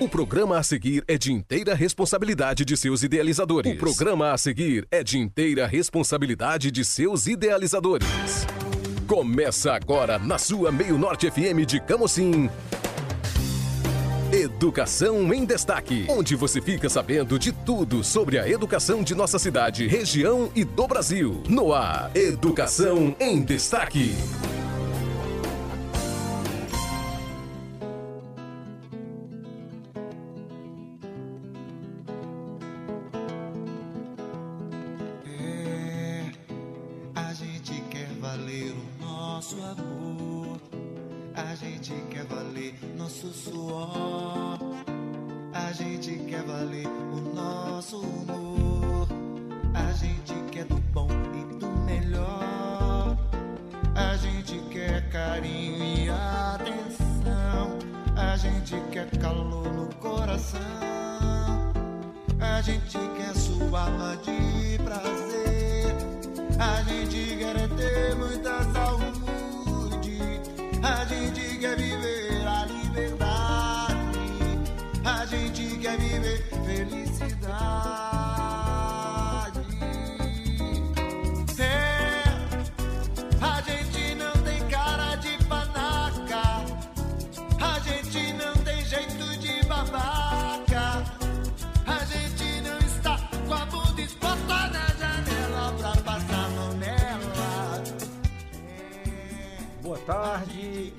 [0.00, 3.72] O programa a seguir é de inteira responsabilidade de seus idealizadores.
[3.72, 8.08] O programa a seguir é de inteira responsabilidade de seus idealizadores.
[9.06, 12.48] Começa agora na sua Meio Norte FM de Camocim.
[14.32, 19.86] Educação em Destaque, onde você fica sabendo de tudo sobre a educação de nossa cidade,
[19.86, 21.42] região e do Brasil.
[21.48, 24.14] No ar, Educação em Destaque.
[58.78, 60.60] Gente quer calor no coração.
[62.40, 65.96] A gente quer sua de prazer.
[66.58, 69.17] A gente quer ter muita saúde.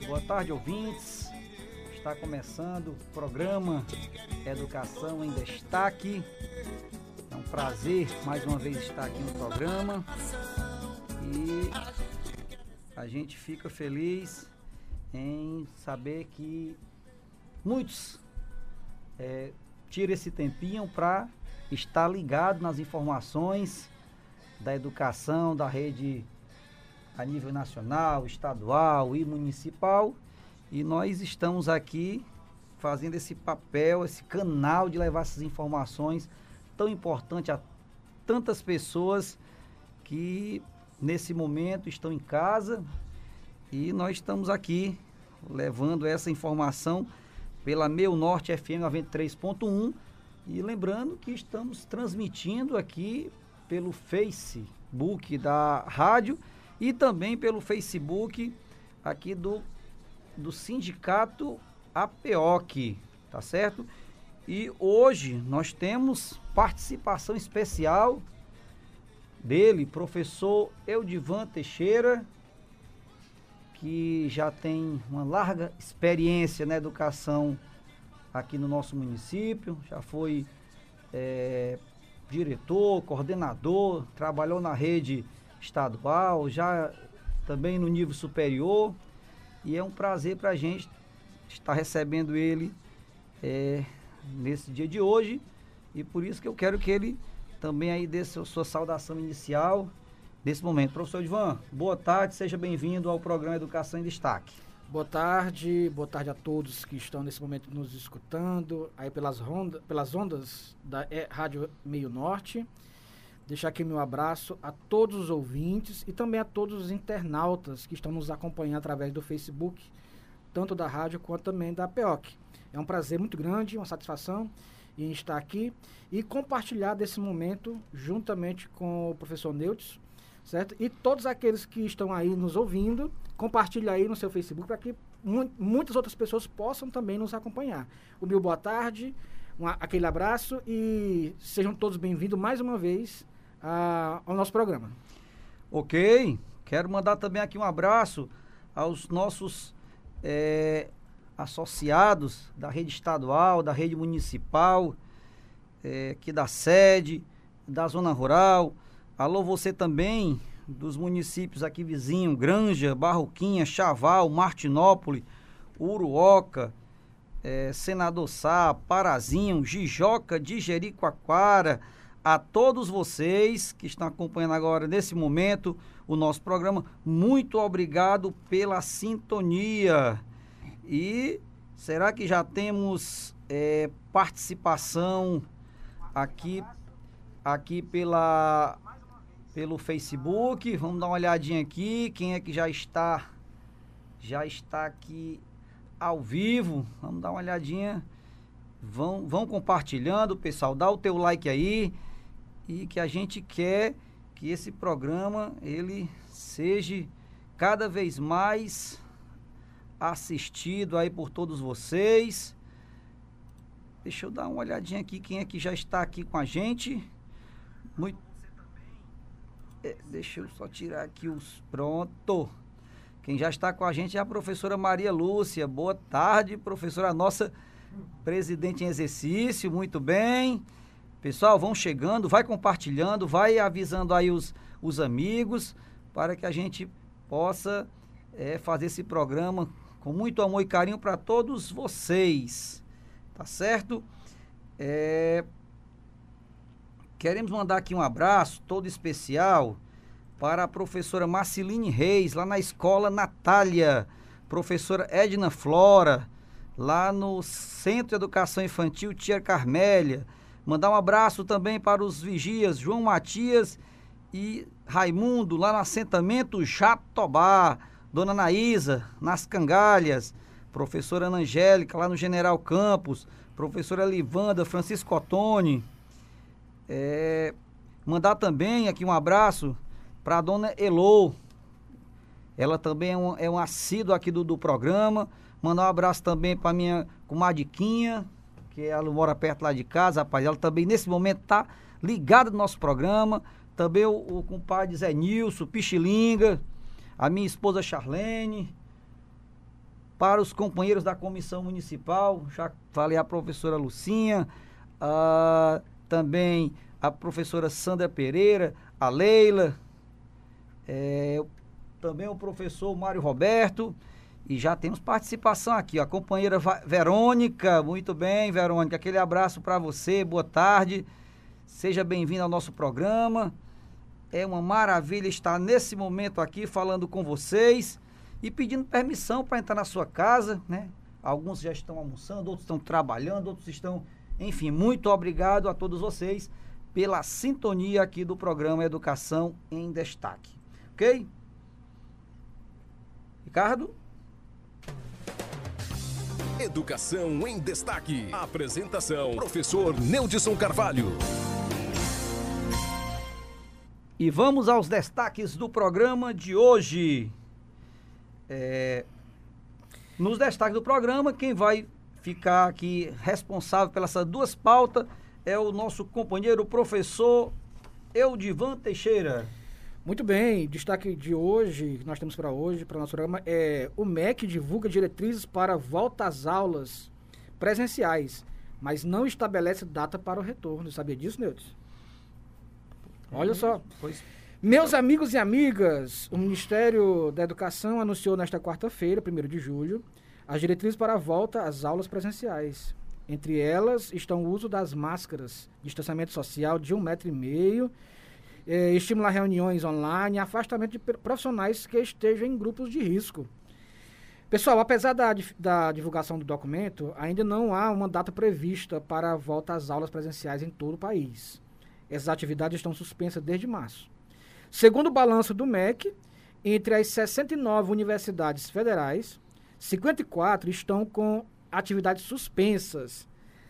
[0.09, 1.29] Boa tarde ouvintes.
[1.93, 3.85] Está começando o programa
[4.43, 6.23] Educação em Destaque.
[7.29, 10.03] É um prazer mais uma vez estar aqui no programa.
[11.21, 11.69] E
[12.95, 14.49] a gente fica feliz
[15.13, 16.75] em saber que
[17.63, 18.19] muitos
[19.19, 19.51] é,
[19.91, 21.29] tiram esse tempinho para
[21.71, 23.87] estar ligado nas informações
[24.59, 26.25] da educação, da rede
[27.19, 30.15] a nível nacional, estadual e municipal.
[30.71, 32.23] E nós estamos aqui
[32.77, 36.29] fazendo esse papel, esse canal de levar essas informações
[36.77, 37.59] tão importante a
[38.25, 39.37] tantas pessoas
[40.05, 40.61] que
[41.01, 42.81] nesse momento estão em casa.
[43.69, 44.97] E nós estamos aqui
[45.49, 47.05] levando essa informação
[47.65, 49.93] pela Meu Norte FM 93.1
[50.47, 53.29] e lembrando que estamos transmitindo aqui
[53.67, 56.39] pelo Facebook da rádio
[56.79, 58.53] e também pelo Facebook
[59.03, 59.61] aqui do,
[60.37, 61.59] do Sindicato
[61.93, 62.97] APOC,
[63.31, 63.85] tá certo?
[64.47, 68.21] E hoje nós temos participação especial
[69.43, 72.25] dele, professor Eudivan Teixeira,
[73.75, 77.57] que já tem uma larga experiência na educação
[78.33, 80.45] aqui no nosso município, já foi
[81.13, 81.79] é,
[82.29, 85.23] diretor, coordenador, trabalhou na rede
[85.61, 86.91] estadual, já
[87.45, 88.93] também no nível superior.
[89.65, 90.89] E é um prazer para a gente
[91.47, 92.73] estar recebendo ele
[93.43, 93.83] é,
[94.33, 95.41] nesse dia de hoje.
[95.93, 97.17] E por isso que eu quero que ele
[97.59, 99.89] também aí dê sua, sua saudação inicial
[100.43, 100.93] nesse momento.
[100.93, 104.53] Professor Ivan, boa tarde, seja bem-vindo ao programa Educação em Destaque.
[104.87, 109.83] Boa tarde, boa tarde a todos que estão nesse momento nos escutando aí pelas, ronda,
[109.87, 112.65] pelas ondas da é, Rádio Meio Norte.
[113.49, 117.95] Deixar aqui meu abraço a todos os ouvintes e também a todos os internautas que
[117.95, 119.83] estão nos acompanhando através do Facebook,
[120.53, 122.37] tanto da rádio quanto também da PEOC.
[122.71, 124.47] É um prazer muito grande, uma satisfação
[124.95, 125.73] em estar aqui
[126.11, 129.99] e compartilhar desse momento juntamente com o professor Neutz,
[130.43, 130.75] certo?
[130.79, 134.93] E todos aqueles que estão aí nos ouvindo, compartilhe aí no seu Facebook para que
[135.23, 137.87] mu muitas outras pessoas possam também nos acompanhar.
[138.21, 139.11] O meu boa tarde,
[139.59, 143.25] um, aquele abraço e sejam todos bem-vindos mais uma vez
[143.61, 144.91] a, ao nosso programa.
[145.71, 148.29] Ok, quero mandar também aqui um abraço
[148.75, 149.73] aos nossos
[150.23, 150.89] é,
[151.37, 154.95] associados da rede estadual, da rede municipal,
[155.83, 157.23] é, aqui da sede,
[157.67, 158.73] da zona rural.
[159.17, 165.25] Alô, você também dos municípios aqui vizinhos, Granja, Barroquinha, Chaval, Martinópole,
[165.79, 166.73] Uruoca,
[167.43, 171.79] é, Senador Sá, Parazinho, Jijoca de Jericoacoara,
[172.23, 175.77] a todos vocês que estão acompanhando agora nesse momento
[176.07, 180.19] o nosso programa, muito obrigado pela sintonia.
[180.85, 181.39] E
[181.75, 185.41] será que já temos é, participação
[186.13, 186.63] aqui,
[187.45, 188.77] aqui pela,
[189.53, 190.75] pelo Facebook?
[190.77, 192.09] Vamos dar uma olhadinha aqui.
[192.09, 193.29] Quem é que já está
[194.19, 195.39] já está aqui
[195.99, 196.85] ao vivo.
[197.01, 198.03] Vamos dar uma olhadinha.
[198.81, 200.73] Vão, vão compartilhando, pessoal.
[200.73, 201.93] Dá o teu like aí.
[202.69, 203.95] E que a gente quer
[204.35, 207.03] que esse programa ele seja
[207.57, 209.01] cada vez mais
[209.99, 212.55] assistido aí por todos vocês.
[214.03, 217.03] Deixa eu dar uma olhadinha aqui quem é que já está aqui com a gente.
[217.97, 218.19] Muito
[219.83, 222.47] é, deixa eu só tirar aqui os pronto.
[223.23, 225.67] Quem já está com a gente é a professora Maria Lúcia.
[225.67, 227.51] Boa tarde, professora nossa
[228.23, 229.71] presidente em exercício.
[229.71, 230.63] Muito bem.
[231.21, 235.75] Pessoal, vão chegando, vai compartilhando, vai avisando aí os, os amigos
[236.13, 236.89] para que a gente
[237.27, 237.87] possa
[238.33, 239.69] é, fazer esse programa
[239.99, 242.81] com muito amor e carinho para todos vocês.
[243.33, 244.01] Tá certo?
[244.77, 245.43] É,
[247.17, 249.75] queremos mandar aqui um abraço todo especial
[250.39, 254.07] para a professora Marceline Reis, lá na escola Natália,
[254.47, 256.29] professora Edna Flora,
[256.77, 260.25] lá no Centro de Educação Infantil Tia Carmélia.
[260.69, 263.79] Mandar um abraço também para os vigias João Matias
[264.31, 267.79] e Raimundo, lá no assentamento Jatobá.
[268.13, 270.31] Dona Naísa, nas Cangalhas.
[270.71, 273.27] Professora Ana Angélica, lá no General Campos.
[273.55, 275.83] Professora Livanda, Francisco Ottoni.
[276.87, 277.55] É,
[278.05, 279.75] mandar também aqui um abraço
[280.23, 281.33] para a dona Elô.
[282.55, 285.27] Ela também é um, é um assíduo aqui do, do programa.
[285.63, 288.23] Mandar um abraço também para minha comadriquinha,
[288.79, 290.45] que ela mora perto lá de casa, rapaz.
[290.45, 291.67] Ela também nesse momento tá
[292.01, 293.43] ligada no nosso programa.
[293.75, 296.61] Também o, o compadre Zé Nilson, Pichilinga,
[297.17, 298.73] a minha esposa Charlene,
[300.17, 304.47] para os companheiros da comissão municipal, já falei a professora Lucinha,
[306.09, 309.75] também a professora Sandra Pereira, a Leila,
[310.85, 311.41] é,
[312.01, 313.95] também o professor Mário Roberto,
[314.49, 320.25] e já temos participação aqui, a companheira Verônica, muito bem, Verônica, aquele abraço para você,
[320.25, 321.05] boa tarde,
[321.67, 323.53] seja bem-vindo ao nosso programa.
[324.31, 327.99] É uma maravilha estar nesse momento aqui falando com vocês
[328.41, 330.89] e pedindo permissão para entrar na sua casa, né?
[331.21, 334.01] Alguns já estão almoçando, outros estão trabalhando, outros estão,
[334.39, 336.49] enfim, muito obrigado a todos vocês
[336.91, 340.57] pela sintonia aqui do programa Educação em Destaque.
[340.93, 341.27] Ok?
[343.45, 343.98] Ricardo?
[346.69, 348.27] Educação em Destaque.
[348.31, 351.07] Apresentação: Professor Neudson Carvalho.
[354.19, 357.31] E vamos aos destaques do programa de hoje.
[358.47, 359.03] É,
[360.19, 361.87] nos destaques do programa, quem vai
[362.21, 365.07] ficar aqui responsável pelas duas pautas
[365.43, 367.51] é o nosso companheiro professor
[368.13, 369.47] Eudivan Teixeira.
[370.05, 373.91] Muito bem, destaque de hoje, que nós temos para hoje, para o nosso programa, é
[373.97, 377.11] o MEC divulga diretrizes para volta às aulas
[377.59, 378.45] presenciais,
[378.81, 380.89] mas não estabelece data para o retorno.
[380.89, 381.75] Sabia disso, Neudes?
[383.31, 383.81] Olha só.
[383.99, 384.23] Pois.
[384.61, 390.03] Meus amigos e amigas, o Ministério da Educação anunciou nesta quarta-feira, 1 de julho,
[390.47, 392.95] as diretrizes para a volta às aulas presenciais.
[393.27, 397.91] Entre elas estão o uso das máscaras, distanciamento social de um metro e meio
[398.71, 403.49] eh, estimular reuniões online, afastamento de profissionais que estejam em grupos de risco.
[404.47, 409.35] Pessoal, apesar da, da divulgação do documento, ainda não há uma data prevista para a
[409.35, 411.59] volta às aulas presenciais em todo o país.
[412.07, 414.07] Essas atividades estão suspensas desde março.
[414.69, 416.13] Segundo o balanço do MEC,
[416.63, 419.39] entre as 69 universidades federais,
[419.79, 423.27] 54 estão com atividades suspensas,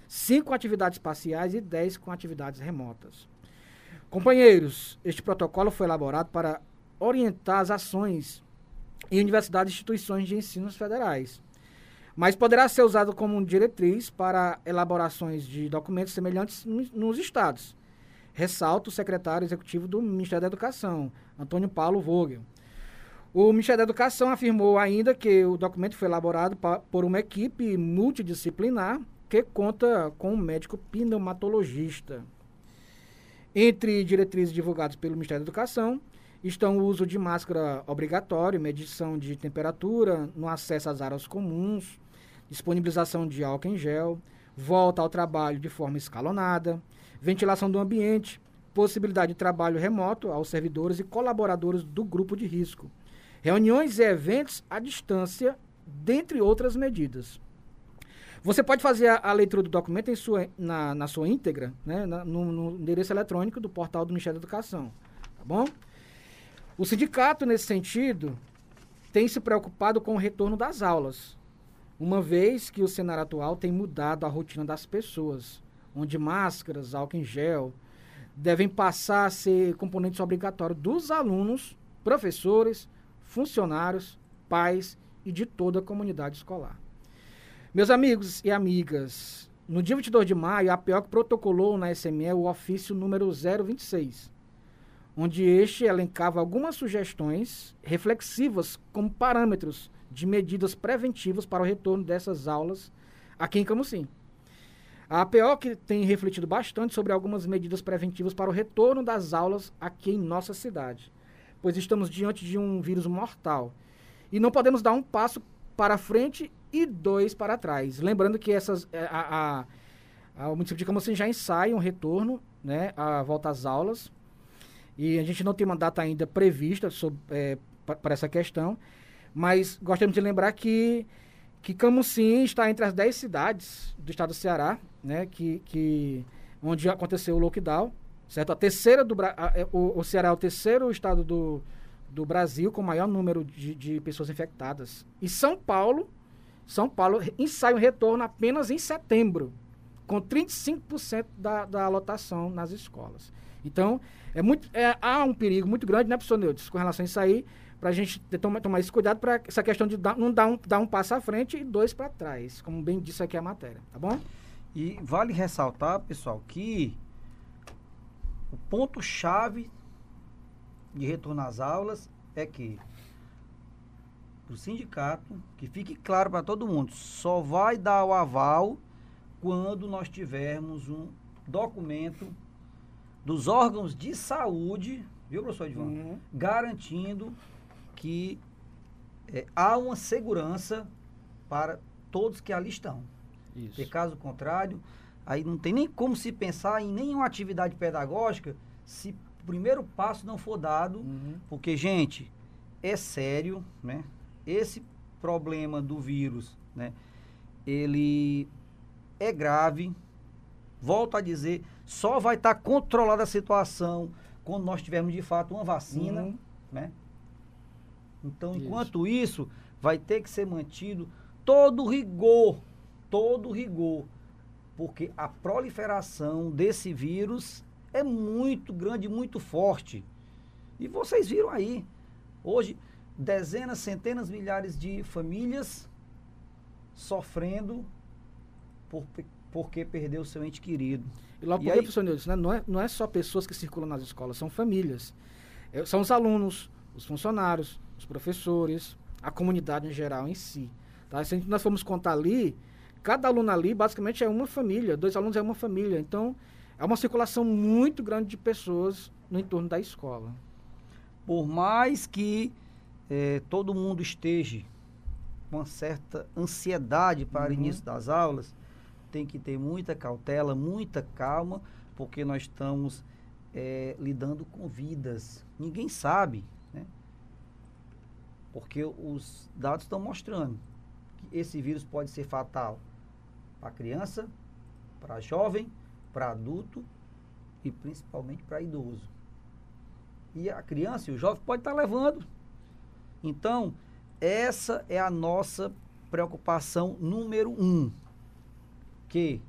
[0.09, 3.29] 5 atividades parciais e 10 com atividades remotas.
[4.09, 6.59] Companheiros, este protocolo foi elaborado para
[6.99, 8.43] orientar as ações
[9.11, 11.39] em universidades e instituições de ensino federais,
[12.15, 17.77] mas poderá ser usado como diretriz para elaborações de documentos semelhantes nos estados.
[18.33, 22.41] Ressalta o secretário executivo do Ministério da Educação, Antônio Paulo Vogel.
[23.31, 26.57] O Ministério da Educação afirmou ainda que o documento foi elaborado
[26.89, 28.99] por uma equipe multidisciplinar
[29.29, 32.23] que conta com um médico pneumatologista.
[33.61, 35.99] Entre diretrizes divulgadas pelo Ministério da Educação
[36.41, 41.99] estão o uso de máscara obrigatório, medição de temperatura no acesso às áreas comuns,
[42.49, 44.17] disponibilização de álcool em gel,
[44.55, 46.81] volta ao trabalho de forma escalonada,
[47.21, 48.39] ventilação do ambiente,
[48.73, 52.89] possibilidade de trabalho remoto aos servidores e colaboradores do grupo de risco,
[53.41, 57.41] reuniões e eventos à distância, dentre outras medidas.
[58.41, 62.05] Você pode fazer a, a leitura do documento em sua, na, na sua íntegra, né,
[62.05, 64.91] na, no, no, endereço eletrônico do portal do Ministério da Educação.
[65.37, 65.65] Tá bom?
[66.77, 68.37] O sindicato, nesse sentido,
[69.11, 71.37] tem se preocupado com o retorno das aulas.
[71.99, 75.61] uma vez que o cenário atual tem mudado a rotina das pessoas,
[75.93, 77.73] onde máscaras, álcool em gel
[78.33, 82.87] devem passar a ser componentes obrigatórios dos alunos, professores,
[83.21, 84.17] funcionários,
[84.47, 86.79] pais e de toda a comunidade escolar.
[87.71, 92.49] Meus amigos e amigas, no dia 22 de maio, a APEOC protocolou na SME o
[92.49, 94.31] ofício número 026,
[95.15, 102.47] onde este elencava algumas sugestões reflexivas como parâmetros de medidas preventivas para o retorno dessas
[102.47, 102.91] aulas
[103.37, 104.07] aqui em Camusim.
[105.07, 110.09] A APOC tem refletido bastante sobre algumas medidas preventivas para o retorno das aulas aqui
[110.09, 111.13] em nossa cidade,
[111.61, 113.71] pois estamos diante de um vírus mortal
[114.31, 115.39] e não podemos dar um passo
[115.77, 117.99] para frente e dois para trás.
[117.99, 119.65] Lembrando que essas, é, a,
[120.37, 124.11] a, a, o município de Camusim já ensaia um retorno, né, a volta às aulas,
[124.97, 126.89] e a gente não tem uma data ainda prevista
[127.29, 128.77] é, para essa questão,
[129.33, 131.05] mas gostaríamos de lembrar que,
[131.61, 136.25] que Camusim está entre as 10 cidades do estado do Ceará, né, que, que,
[136.61, 137.93] onde aconteceu o lockdown,
[138.27, 138.51] certo?
[138.51, 141.61] A terceira do a, é, o, o Ceará é o terceiro estado do,
[142.09, 145.05] do Brasil com maior número de, de pessoas infectadas.
[145.21, 146.09] E São Paulo,
[146.69, 149.51] São Paulo ensaia um retorno apenas em setembro,
[150.05, 153.33] com 35% da, da lotação nas escolas.
[153.65, 153.99] Então,
[154.35, 157.19] é muito, é, há um perigo muito grande, né, professor Neudes, com relação a isso
[157.19, 157.43] aí,
[157.79, 160.59] para a gente tomar, tomar esse cuidado para essa questão de dar, não dar um,
[160.63, 163.81] dar um passo à frente e dois para trás, como bem disse aqui a matéria,
[163.91, 164.19] tá bom?
[164.75, 166.95] E vale ressaltar, pessoal, que
[168.51, 169.71] o ponto-chave
[170.93, 172.77] de retorno às aulas é que
[174.53, 178.77] o sindicato, que fique claro para todo mundo, só vai dar o aval
[179.41, 181.07] quando nós tivermos um
[181.47, 182.27] documento
[183.23, 185.83] dos órgãos de saúde, viu, professor Edvan?
[185.83, 186.19] Uhum.
[186.33, 187.33] Garantindo
[187.95, 188.39] que
[189.27, 190.87] é, há uma segurança
[191.47, 191.79] para
[192.11, 193.03] todos que ali estão.
[193.55, 193.67] Isso.
[193.69, 194.81] Porque caso contrário,
[195.25, 199.11] aí não tem nem como se pensar em nenhuma atividade pedagógica se
[199.43, 201.35] o primeiro passo não for dado, uhum.
[201.49, 202.31] porque, gente,
[202.81, 204.03] é sério, né?
[204.49, 204.83] Esse
[205.21, 206.93] problema do vírus, né?
[207.67, 208.47] Ele
[209.19, 209.93] é grave.
[210.81, 214.09] Volto a dizer, só vai estar tá controlada a situação
[214.43, 216.37] quando nós tivermos de fato uma vacina, uhum.
[216.71, 216.91] né?
[218.23, 218.65] Então, isso.
[218.65, 219.49] enquanto isso,
[219.81, 221.07] vai ter que ser mantido
[221.45, 222.59] todo rigor,
[223.09, 224.05] todo rigor,
[224.75, 227.63] porque a proliferação desse vírus
[227.93, 230.03] é muito grande, muito forte.
[230.79, 231.85] E vocês viram aí,
[232.43, 232.77] hoje,
[233.19, 235.89] dezenas, centenas, milhares de famílias
[236.95, 237.85] sofrendo
[238.89, 239.03] por,
[239.51, 241.03] porque perdeu seu ente querido.
[241.41, 243.89] E logo porque, aí, professor Nilson, né, não, é, não é só pessoas que circulam
[243.89, 245.13] nas escolas, são famílias.
[245.73, 250.69] É, são os alunos, os funcionários, os professores, a comunidade em geral em si.
[251.09, 251.21] Tá?
[251.23, 252.55] Se nós formos contar ali,
[253.03, 255.99] cada aluno ali basicamente é uma família, dois alunos é uma família.
[255.99, 256.33] Então,
[256.77, 260.33] é uma circulação muito grande de pessoas no entorno da escola.
[261.25, 262.51] Por mais que
[263.09, 264.63] eh, todo mundo esteja
[265.49, 267.49] com uma certa ansiedade para uhum.
[267.49, 268.55] o início das aulas,
[269.11, 271.61] tem que ter muita cautela, muita calma,
[271.95, 273.03] porque nós estamos
[273.53, 275.43] eh, lidando com vidas.
[275.57, 276.43] Ninguém sabe
[278.51, 280.59] porque os dados estão mostrando
[281.17, 282.79] que esse vírus pode ser fatal
[283.59, 284.27] para criança,
[284.99, 285.71] para jovem,
[286.13, 286.83] para adulto
[287.63, 289.07] e principalmente para idoso.
[290.33, 292.25] E a criança e o jovem pode estar levando.
[293.23, 293.73] Então,
[294.19, 295.71] essa é a nossa
[296.09, 297.91] preocupação número um.
[299.07, 299.41] Que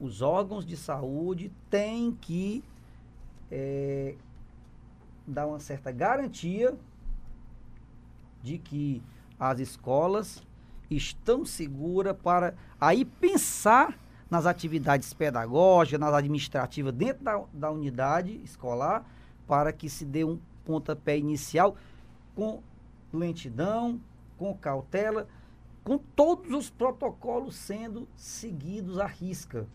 [0.00, 2.64] os órgãos de saúde têm que
[3.50, 4.16] é,
[5.26, 6.76] dar uma certa garantia
[8.42, 9.02] de que
[9.38, 10.42] as escolas
[10.90, 13.98] estão seguras para aí pensar
[14.30, 19.04] nas atividades pedagógicas, nas administrativas dentro da, da unidade escolar,
[19.46, 21.76] para que se dê um pontapé inicial
[22.34, 22.62] com
[23.12, 24.00] lentidão,
[24.36, 25.28] com cautela,
[25.82, 29.66] com todos os protocolos sendo seguidos à risca.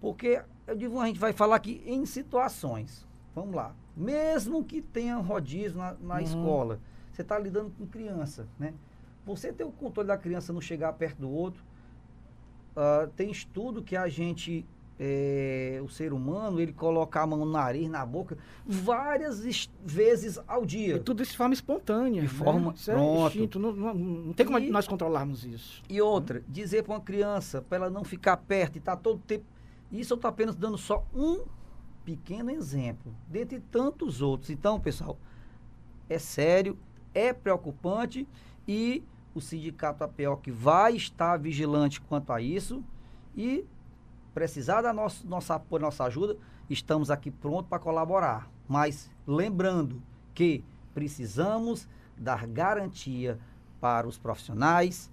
[0.00, 5.16] Porque, eu digo, a gente vai falar aqui em situações, vamos lá, mesmo que tenha
[5.16, 6.20] rodízio na, na uhum.
[6.20, 8.74] escola, você está lidando com criança, né?
[9.24, 11.62] Você ter o controle da criança não chegar perto do outro.
[12.72, 14.66] Uh, tem estudo que a gente,
[14.98, 20.64] é, o ser humano, ele coloca a mão no nariz, na boca, várias vezes ao
[20.64, 20.96] dia.
[20.96, 22.22] E tudo isso de forma espontânea.
[22.22, 22.32] De né?
[22.32, 22.72] forma.
[22.74, 25.82] Isso é instinto, não, não, não, tem como e, nós controlarmos isso.
[25.88, 29.18] E outra, dizer para uma criança, para ela não ficar perto e estar tá todo
[29.20, 29.44] tempo.
[29.90, 31.42] Isso eu estou apenas dando só um
[32.04, 34.50] pequeno exemplo, dentre tantos outros.
[34.50, 35.18] Então, pessoal,
[36.08, 36.78] é sério,
[37.12, 38.28] é preocupante
[38.66, 39.02] e
[39.34, 42.84] o sindicato APOC vai estar vigilante quanto a isso
[43.36, 43.64] e
[44.34, 46.36] precisar da nosso, nossa apoio, nossa ajuda,
[46.68, 48.50] estamos aqui prontos para colaborar.
[48.68, 50.02] Mas lembrando
[50.34, 51.88] que precisamos
[52.18, 53.38] dar garantia
[53.80, 55.10] para os profissionais,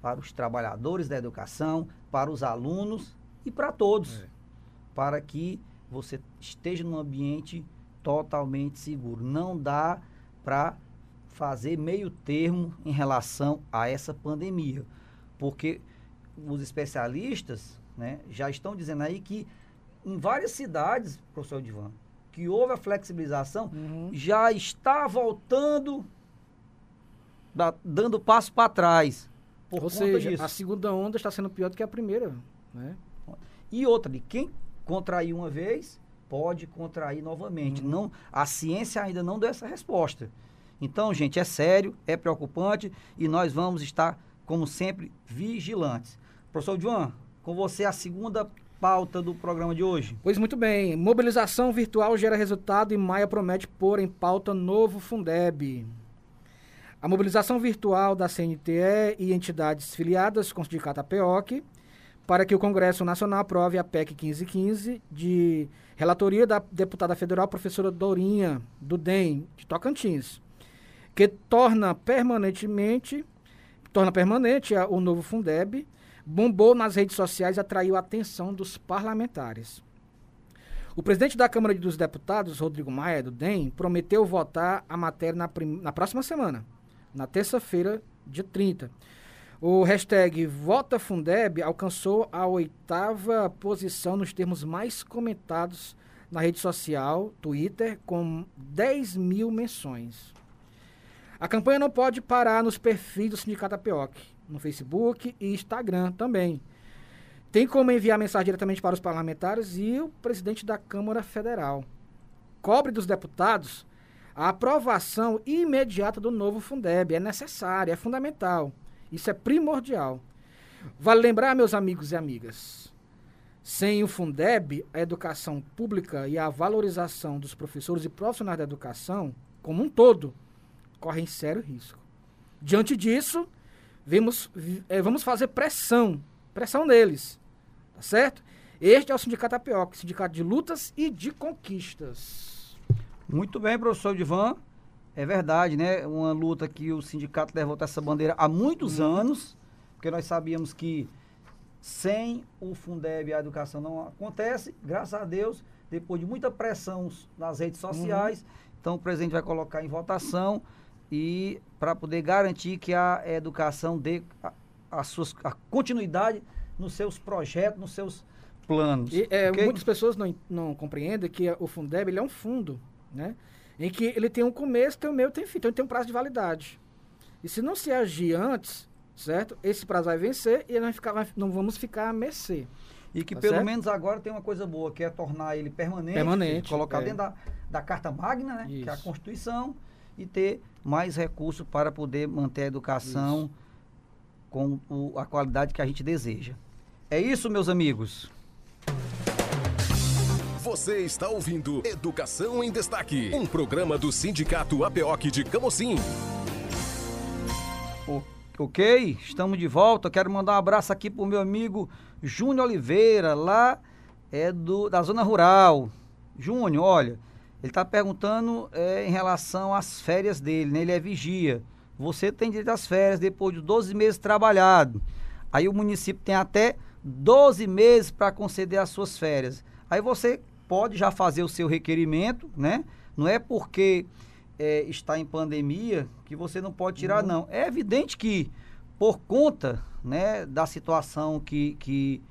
[0.00, 4.28] para os trabalhadores da educação, para os alunos e para todos, é.
[4.94, 5.60] para que
[5.90, 7.64] você esteja num ambiente
[8.02, 9.24] totalmente seguro.
[9.24, 10.00] Não dá
[10.44, 10.76] para
[11.28, 14.84] fazer meio termo em relação a essa pandemia,
[15.38, 15.80] porque
[16.46, 19.46] os especialistas né, já estão dizendo aí que
[20.04, 21.92] em várias cidades, professor Divan,
[22.32, 24.08] que houve a flexibilização, uhum.
[24.10, 26.06] já está voltando,
[27.54, 29.28] da, dando passo para trás.
[29.70, 30.42] Ou seja, disso.
[30.42, 32.34] a segunda onda está sendo pior do que a primeira.
[32.72, 32.96] Né?
[33.70, 34.50] E outra, de quem
[34.86, 37.82] contrair uma vez, pode contrair novamente.
[37.82, 37.90] Uhum.
[37.90, 40.30] Não, a ciência ainda não deu essa resposta.
[40.80, 46.18] Então, gente, é sério, é preocupante e nós vamos estar, como sempre, vigilantes.
[46.50, 48.48] Professor João, com você a segunda
[48.80, 50.16] pauta do programa de hoje.
[50.22, 50.96] Pois muito bem.
[50.96, 55.86] Mobilização virtual gera resultado e Maia promete pôr em pauta novo Fundeb.
[57.02, 61.62] A mobilização virtual da CNTE e entidades filiadas com o sindicato APOC
[62.26, 67.90] para que o Congresso Nacional aprove a PEC 1515 de relatoria da deputada federal professora
[67.90, 70.40] Dorinha, do DEM, de Tocantins,
[71.14, 73.24] que torna permanentemente
[73.92, 75.86] torna permanente o novo Fundeb,
[76.24, 79.82] bombou nas redes sociais e atraiu a atenção dos parlamentares.
[80.96, 85.50] O presidente da Câmara dos Deputados, Rodrigo Maia, do DEM, prometeu votar a matéria na,
[85.82, 86.64] na próxima semana,
[87.14, 88.90] na terça-feira, dia 30
[89.60, 95.94] o hashtag VotaFundeb alcançou a oitava posição nos termos mais comentados
[96.30, 100.32] na rede social, Twitter, com 10 mil menções.
[101.38, 104.18] A campanha não pode parar nos perfis do Sindicato APOC,
[104.50, 106.60] no Facebook e Instagram também.
[107.52, 111.84] Tem como enviar mensagem diretamente para os parlamentares e o presidente da Câmara Federal.
[112.62, 113.86] Cobre dos deputados
[114.34, 117.14] a aprovação imediata do novo Fundeb.
[117.14, 118.72] É necessária, é fundamental.
[119.10, 120.20] Isso é primordial.
[120.98, 122.92] Vale lembrar, meus amigos e amigas,
[123.62, 129.34] sem o Fundeb, a educação pública e a valorização dos professores e profissionais da educação,
[129.62, 130.32] como um todo,
[130.98, 131.98] correm sério risco.
[132.62, 133.46] Diante disso,
[134.04, 134.50] vemos,
[134.88, 137.38] é, vamos fazer pressão, pressão neles,
[137.94, 138.42] tá certo?
[138.80, 142.76] Este é o Sindicato APOC, Sindicato de Lutas e de Conquistas.
[143.28, 144.56] Muito bem, professor Divan.
[145.14, 146.06] É verdade, né?
[146.06, 149.16] Uma luta que o sindicato levantou essa bandeira há muitos uhum.
[149.16, 149.56] anos,
[149.94, 151.08] porque nós sabíamos que
[151.80, 157.58] sem o Fundeb a educação não acontece, graças a Deus, depois de muita pressão nas
[157.58, 158.48] redes sociais, uhum.
[158.80, 160.62] então o presidente vai colocar em votação
[161.10, 164.52] e para poder garantir que a educação dê a,
[164.90, 166.42] a, suas, a continuidade
[166.78, 168.24] nos seus projetos, nos seus
[168.66, 169.12] planos.
[169.12, 169.64] E, é, okay?
[169.64, 172.80] Muitas pessoas não, não compreendem que o Fundeb ele é um fundo,
[173.12, 173.34] né?
[173.80, 175.88] em que ele tem um começo, tem um meio, tem fim, então ele tem um
[175.88, 176.78] prazo de validade.
[177.42, 179.56] E se não se agir antes, certo?
[179.62, 182.66] Esse prazo vai vencer e nós ficar, não vamos ficar a mercê.
[183.14, 183.64] E que tá pelo certo?
[183.64, 187.04] menos agora tem uma coisa boa, que é tornar ele permanente, permanente colocar é.
[187.04, 187.34] dentro da,
[187.70, 188.66] da Carta Magna, né?
[188.68, 188.84] Isso.
[188.84, 189.74] que é a Constituição,
[190.20, 193.50] e ter mais recursos para poder manter a educação isso.
[194.50, 196.54] com o, a qualidade que a gente deseja.
[197.10, 198.30] É isso, meus amigos.
[200.62, 205.96] Você está ouvindo Educação em Destaque, um programa do Sindicato APOC de Camocim.
[208.58, 210.10] Ok, estamos de volta.
[210.10, 211.88] Quero mandar um abraço aqui pro meu amigo
[212.22, 213.80] Júnior Oliveira, lá
[214.30, 215.88] é do, da zona rural.
[216.38, 217.18] Júnior, olha,
[217.62, 220.80] ele está perguntando é, em relação às férias dele, né?
[220.80, 221.62] Ele é vigia.
[221.98, 225.02] Você tem direito às férias depois de 12 meses trabalhado.
[225.52, 229.64] Aí o município tem até 12 meses para conceder as suas férias.
[229.90, 232.84] Aí você pode já fazer o seu requerimento, né?
[233.16, 234.06] Não é porque
[234.58, 237.28] é, está em pandemia que você não pode tirar, uhum.
[237.28, 237.48] não.
[237.50, 238.50] É evidente que,
[238.98, 242.22] por conta né, da situação que, que,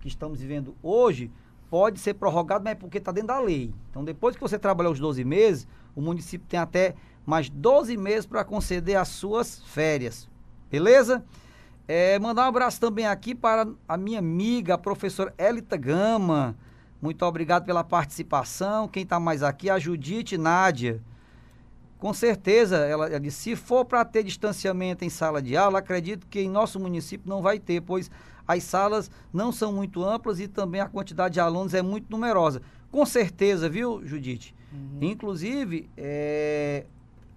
[0.00, 1.30] que estamos vivendo hoje,
[1.70, 3.72] pode ser prorrogado, mas é porque está dentro da lei.
[3.90, 8.26] Então, depois que você trabalhar os 12 meses, o município tem até mais 12 meses
[8.26, 10.28] para conceder as suas férias.
[10.70, 11.24] Beleza?
[11.86, 16.56] É, mandar um abraço também aqui para a minha amiga, a professora Elita Gama,
[17.00, 18.86] muito obrigado pela participação.
[18.86, 19.70] Quem está mais aqui?
[19.70, 21.00] A Judite Nádia.
[21.98, 26.26] Com certeza, ela, ela disse, se for para ter distanciamento em sala de aula, acredito
[26.26, 28.10] que em nosso município não vai ter, pois
[28.52, 32.60] as salas não são muito amplas e também a quantidade de alunos é muito numerosa.
[32.90, 34.54] Com certeza, viu, Judite?
[34.72, 34.98] Uhum.
[35.00, 36.86] Inclusive, é,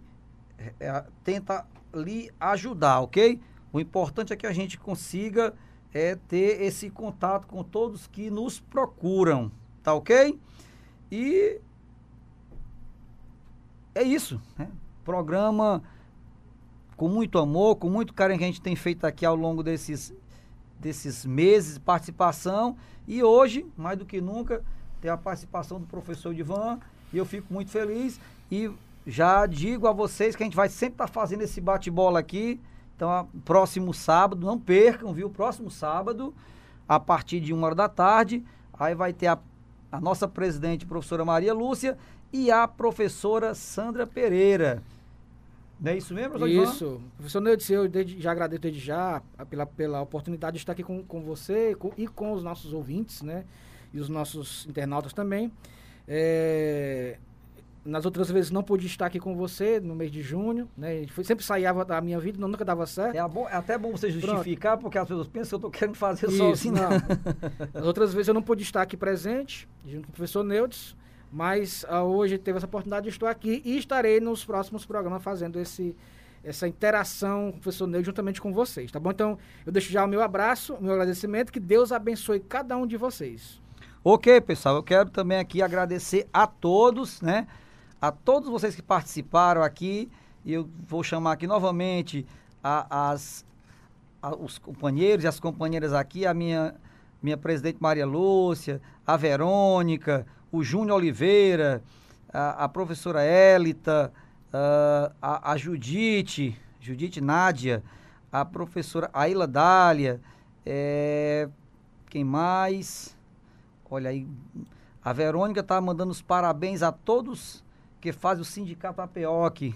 [0.79, 3.39] é, tenta lhe ajudar, ok?
[3.73, 5.53] O importante é que a gente consiga
[5.93, 9.51] é, ter esse contato com todos que nos procuram,
[9.83, 10.39] tá ok?
[11.11, 11.59] E
[13.93, 14.69] é isso, né?
[15.05, 15.83] Programa
[16.97, 20.11] com muito amor, com muito carinho que a gente tem feito aqui ao longo desses,
[20.79, 22.75] desses meses de participação.
[23.07, 24.63] E hoje, mais do que nunca,
[24.99, 26.79] tem a participação do professor Divan.
[27.13, 28.19] E eu fico muito feliz.
[28.51, 28.71] E
[29.05, 32.59] já digo a vocês que a gente vai sempre estar fazendo esse bate-bola aqui.
[32.95, 35.29] Então, próximo sábado, não percam, viu?
[35.29, 36.33] Próximo sábado,
[36.87, 39.37] a partir de uma hora da tarde, aí vai ter a,
[39.91, 41.97] a nossa presidente, professora Maria Lúcia,
[42.33, 44.81] e a professora Sandra Pereira.
[45.79, 46.71] Não é isso mesmo, professor Ivan?
[46.71, 47.01] Isso.
[47.17, 51.21] Professor Neudes, eu já agradeço desde já pela, pela oportunidade de estar aqui com, com
[51.21, 53.43] você com- e com os nossos ouvintes, né?
[53.93, 55.51] E os nossos internautas também.
[56.07, 57.17] É,
[57.83, 61.05] nas outras vezes não pude estar aqui com você no mês de junho, né?
[61.07, 63.15] Foi, sempre saía da minha vida, não, nunca dava certo.
[63.15, 65.95] É, bom- é até bom você justificar, porque as pessoas pensam que eu estou querendo
[65.95, 66.73] fazer Isso, sozinho.
[66.75, 66.89] não.
[67.81, 70.95] As outras vezes eu não pude estar aqui presente, junto com o professor Neudes,
[71.31, 75.59] mas ah, hoje teve essa oportunidade de estar aqui e estarei nos próximos programas fazendo
[75.59, 75.95] esse,
[76.43, 79.11] essa interação com o professor Neudes juntamente com vocês, tá bom?
[79.11, 82.85] Então, eu deixo já o meu abraço, o meu agradecimento, que Deus abençoe cada um
[82.87, 83.59] de vocês.
[84.03, 87.47] Ok, pessoal, eu quero também aqui agradecer a todos, né?
[87.99, 90.09] A todos vocês que participaram aqui.
[90.45, 92.23] E eu vou chamar aqui novamente
[92.63, 93.43] a- as,
[94.21, 96.75] a- os companheiros e as companheiras aqui, a minha,
[97.19, 100.23] minha presidente Maria Lúcia, a Verônica,
[100.55, 101.83] o Júnior Oliveira,
[102.31, 104.11] a, a professora Élita,
[104.53, 107.83] ah, a, a Judite, Judite Nádia,
[108.31, 110.21] a professora Aila Dália,
[110.65, 111.49] eh,
[112.09, 113.17] quem mais?
[113.89, 114.27] Olha aí,
[115.03, 117.63] a Verônica tá mandando os parabéns a todos
[117.99, 119.75] que fazem o Sindicato APOC.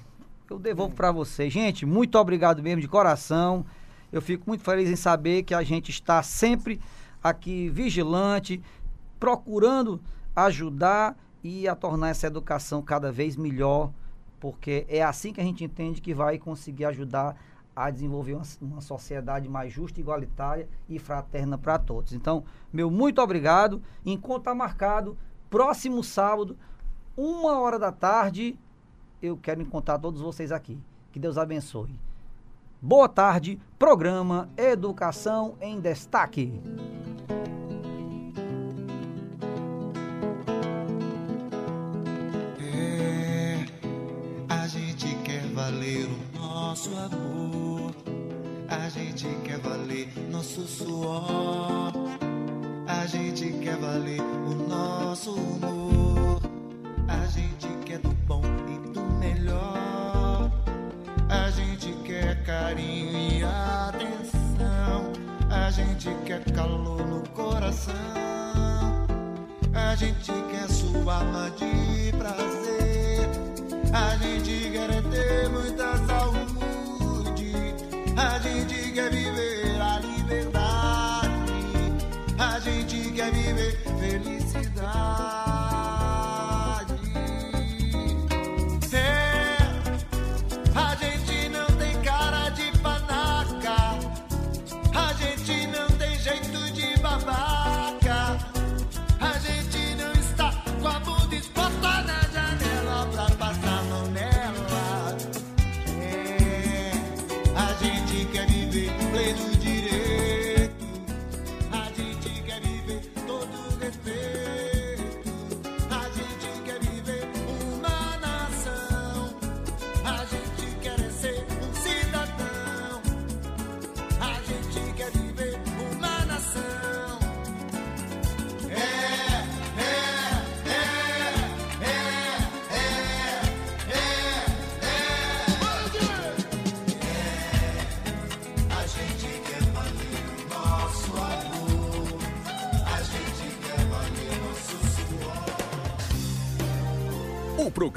[0.49, 1.51] Eu devolvo para vocês.
[1.51, 3.65] Gente, muito obrigado mesmo de coração.
[4.11, 6.79] Eu fico muito feliz em saber que a gente está sempre
[7.23, 8.61] aqui vigilante,
[9.19, 10.01] procurando
[10.45, 13.91] ajudar e a tornar essa educação cada vez melhor,
[14.39, 17.35] porque é assim que a gente entende que vai conseguir ajudar
[17.75, 22.13] a desenvolver uma, uma sociedade mais justa, igualitária e fraterna para todos.
[22.13, 23.81] Então, meu muito obrigado.
[24.05, 25.17] Encontro está marcado
[25.49, 26.57] próximo sábado,
[27.15, 28.57] uma hora da tarde.
[29.21, 30.77] Eu quero encontrar todos vocês aqui.
[31.11, 31.97] Que Deus abençoe.
[32.81, 36.61] Boa tarde, programa Educação em Destaque.
[50.69, 51.38] 告诉我。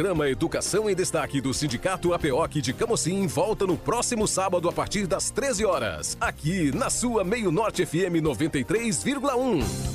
[0.03, 5.07] programa Educação em Destaque do Sindicato Apeoc de Camocim volta no próximo sábado a partir
[5.07, 9.92] das 13 horas, aqui na sua Meio Norte FM 93,1.